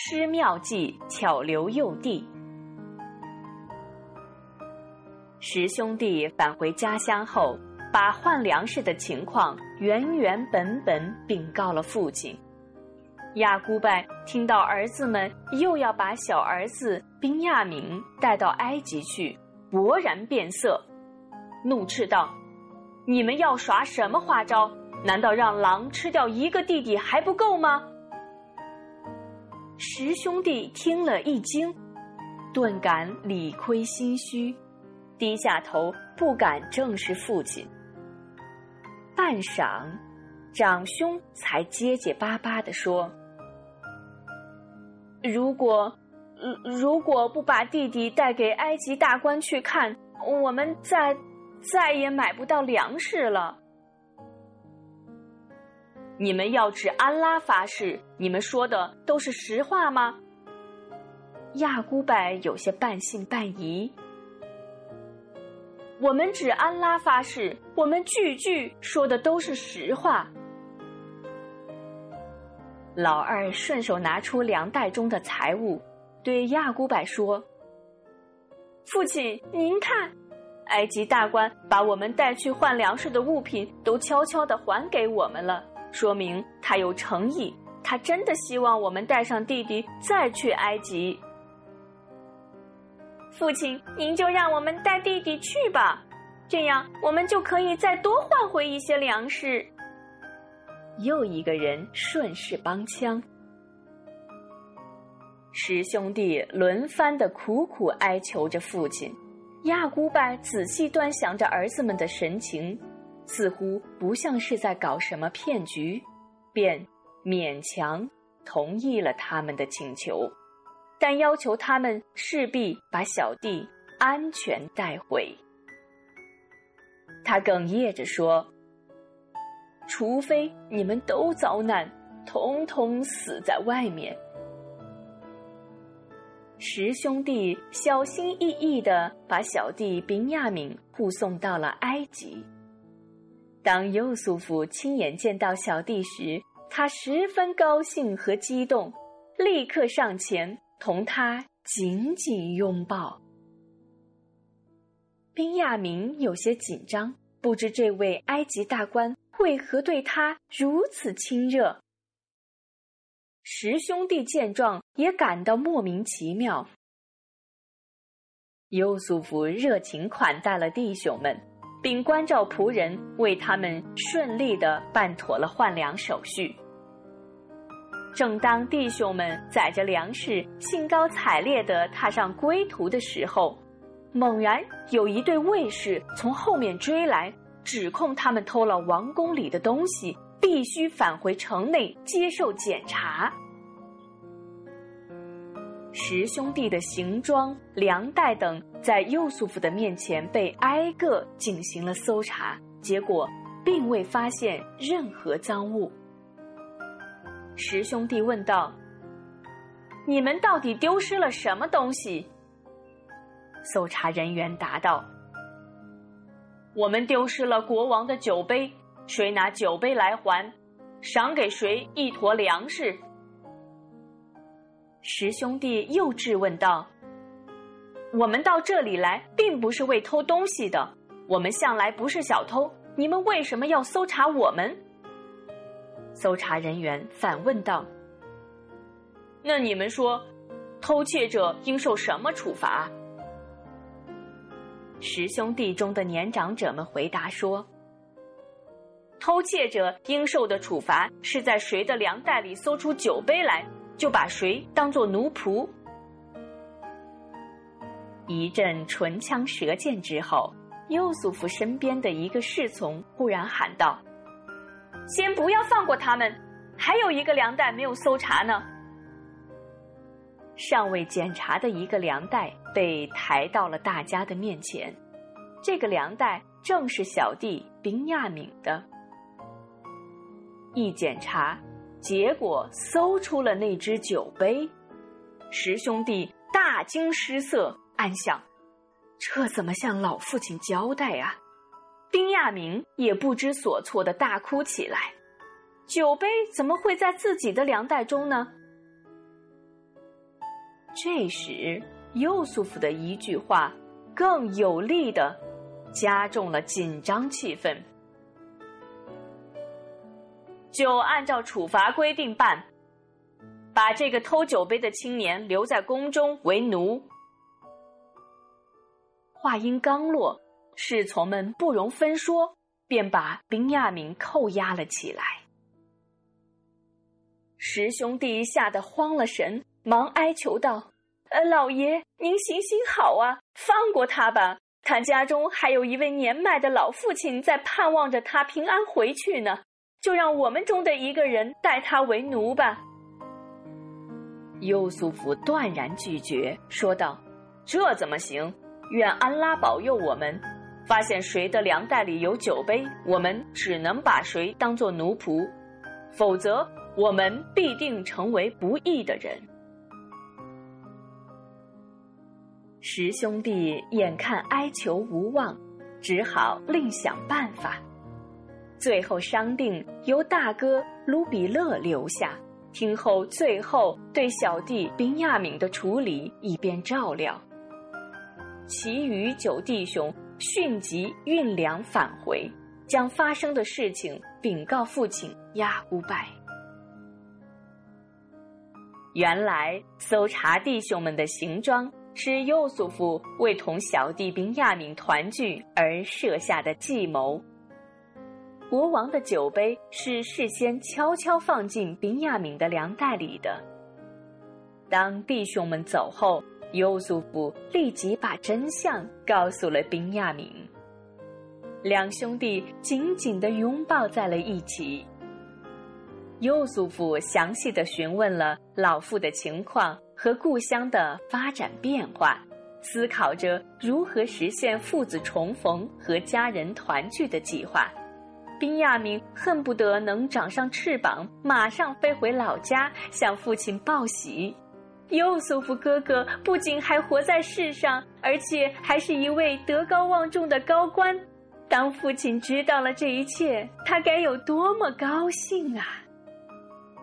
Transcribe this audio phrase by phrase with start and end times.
[0.00, 2.24] 施妙计，巧留幼弟。
[5.40, 7.58] 十兄弟返回家乡后，
[7.92, 12.38] 把换粮食的情况原原本本禀告了父亲。
[13.34, 15.28] 亚古拜听到儿子们
[15.60, 19.36] 又要把小儿子宾亚明带到埃及去，
[19.68, 20.80] 勃然变色，
[21.64, 22.32] 怒斥道
[23.04, 24.70] ：“你们要耍什么花招？
[25.04, 27.82] 难道让狼吃掉一个弟弟还不够吗？”
[29.80, 31.72] 十兄弟听了一惊，
[32.52, 34.52] 顿感理亏心虚，
[35.16, 37.64] 低下头不敢正视父亲。
[39.14, 39.86] 半晌，
[40.52, 43.08] 长兄才结结巴巴地说
[45.22, 45.96] ：“如果，
[46.64, 51.16] 如果不把弟弟带给埃及大官去看，我们再
[51.72, 53.56] 再也买不到粮食了。”
[56.20, 60.18] 你们要指安拉发誓，你们说的都是实话吗？
[61.54, 63.92] 亚古拜有些半信半疑。
[66.00, 70.28] 我们指安拉发誓，我们句句说的都是实话。
[72.96, 75.80] 老二顺手拿出粮袋中的财物，
[76.24, 77.40] 对亚古拜说
[78.86, 80.10] ：“父亲，您看，
[80.66, 91.18] 埃及大官把我们带去换粮食的物品都悄悄的还给我们了。”说明他有诚意，他真的希望我们带上弟弟再去埃及。
[93.30, 96.02] 父亲，您就让我们带弟弟去吧，
[96.48, 99.64] 这样我们就可以再多换回一些粮食。
[100.98, 103.22] 又一个人顺势帮腔，
[105.52, 109.14] 十兄弟轮番的苦苦哀求着父亲。
[109.64, 112.78] 亚古柏仔细端详着儿子们的神情。
[113.28, 116.02] 似乎不像是在搞什么骗局，
[116.52, 116.86] 便
[117.24, 118.08] 勉强
[118.44, 120.28] 同意了他们的请求，
[120.98, 125.36] 但要求他们势必把小弟安全带回。
[127.22, 128.46] 他哽咽着说
[129.86, 131.90] ：“除非你们都遭难，
[132.26, 134.16] 统统死在外面。”
[136.58, 142.42] 十兄弟小心翼翼地把小弟宾亚敏护送到了埃及。
[143.68, 146.40] 当尤素夫亲眼见到小弟时，
[146.70, 148.90] 他十分高兴和激动，
[149.36, 153.20] 立刻上前同他紧紧拥抱。
[155.34, 161.78] 宾亚明有些紧张，不知这位埃及大官为何对他如此亲热。
[163.42, 166.66] 十兄弟见状也感到莫名其妙。
[168.70, 171.38] 尤素夫热情款待了弟兄们。
[171.82, 176.54] 并关照仆人为他们顺利的办妥了换粮手续。
[178.14, 183.56] 正当弟兄们载着粮食兴高采烈的踏上归途的时候，
[184.12, 193.32] 猛然有一对卫士从后面追来，指控他们偷了王宫里的东西，必须返回城内接受检查。
[196.00, 203.28] 十兄弟的行装、粮袋等在右素夫的面前被挨个进行了搜查，结果
[203.64, 205.90] 并未发现任何赃物。
[207.56, 208.72] 十兄弟问道
[210.06, 212.24] ：“你们到底丢失了什么东西？”
[213.74, 215.04] 搜查人员答道
[216.76, 218.72] ：“我们丢失了国王的酒杯，
[219.08, 220.50] 谁拿酒杯来还，
[221.02, 222.96] 赏给谁一坨粮食。”
[225.00, 226.86] 十兄弟又质问道
[228.12, 230.92] ：“我们到这里来，并不是为偷东西的，
[231.28, 234.76] 我们向来不是小偷，你们为什么要搜查我们？”
[236.12, 237.86] 搜查人员反问道
[239.42, 240.20] ：“那你们说，
[240.80, 242.90] 偷窃者应受什么处罚？”
[245.00, 247.64] 十兄弟中的年长者们回答说
[249.20, 253.64] ：“偷窃者应受的处罚，是在谁的粮袋里搜出酒杯来。”
[253.98, 255.68] 就把谁当做奴仆？
[258.28, 260.54] 一阵唇枪舌剑之后，
[260.88, 263.98] 又祖父身边的一个侍从忽然喊道
[265.08, 266.32] ：“先不要放过他们，
[266.78, 268.62] 还有一个粮袋没有搜查呢。”
[270.54, 274.94] 尚未检查的一个粮袋被抬到了大家的面前，
[275.62, 278.80] 这个粮袋正是小弟宾亚敏的。
[280.74, 281.58] 一检查。
[282.00, 284.68] 结果搜出了那只酒杯，
[285.50, 288.40] 十兄弟大惊失色，暗想：
[289.18, 291.34] 这怎么向老父亲交代啊？
[292.10, 295.12] 丁亚明也不知所措的大哭起来。
[295.86, 298.46] 酒杯怎么会在自己的粮袋中呢？
[300.94, 301.82] 这时，
[302.14, 303.74] 右素福的一句话，
[304.14, 305.38] 更有力的
[305.92, 307.76] 加重了紧张气氛。
[310.70, 312.64] 就按照处罚规定办，
[313.74, 317.02] 把这个偷酒杯的青年留在宫中为奴。
[319.32, 320.40] 话音刚落，
[320.74, 322.56] 侍从们不容分说，
[322.86, 325.22] 便把宾亚明扣押了起来。
[327.56, 330.92] 十兄弟吓得慌了神，忙哀求道
[331.30, 334.58] ：“呃，老爷，您行行好啊，放过他吧！
[334.82, 339.60] 他家中还有一位年迈的老父亲在盼望着他平安回去呢。”
[340.08, 342.80] 就让我们中的一个人待他为奴吧。
[344.60, 347.20] 优素福断然拒绝，说道
[347.66, 348.50] ：“这怎么行？
[348.90, 350.40] 愿安拉保佑我们。
[350.86, 355.46] 发现谁的粮袋里有酒杯，我们只能把谁当做奴仆，
[356.10, 356.66] 否则
[356.96, 359.38] 我们必定成为不义的人。”
[362.80, 365.54] 十兄弟眼看哀求无望，
[366.00, 367.76] 只好另想办法。
[368.78, 372.38] 最后商定由大哥卢比勒留下，
[372.72, 377.40] 听候最后对小弟宾亚敏的处理，以便照料。
[378.66, 382.48] 其余九弟兄迅即运粮返回，
[382.86, 386.28] 将发生的事情禀告父亲亚乌拜。
[389.14, 397.42] 原来搜查弟兄们的行装是幼祖父为同小弟宾亚敏团聚而设下的计谋。
[398.70, 403.58] 国王的酒杯是事先悄悄放进宾亚敏的粮袋里的。
[404.90, 410.52] 当弟兄们走后，优素夫立即把真相告诉了宾亚敏。
[411.82, 415.06] 两兄弟紧紧的拥抱在了一起。
[416.40, 422.38] 优素夫详细的询问了老父的情况和故乡的发展变化，
[422.82, 427.90] 思考着如何实现父子重逢和家人团聚的计划。
[428.58, 434.54] 宾亚明恨不得能长上翅膀，马上飞回老家向父亲报喜。
[435.10, 441.18] 尤素福哥哥不仅还活在世上，而且还是一位德高望重的高官。
[441.68, 445.84] 当父亲知道了这一切，他该有多么高兴啊！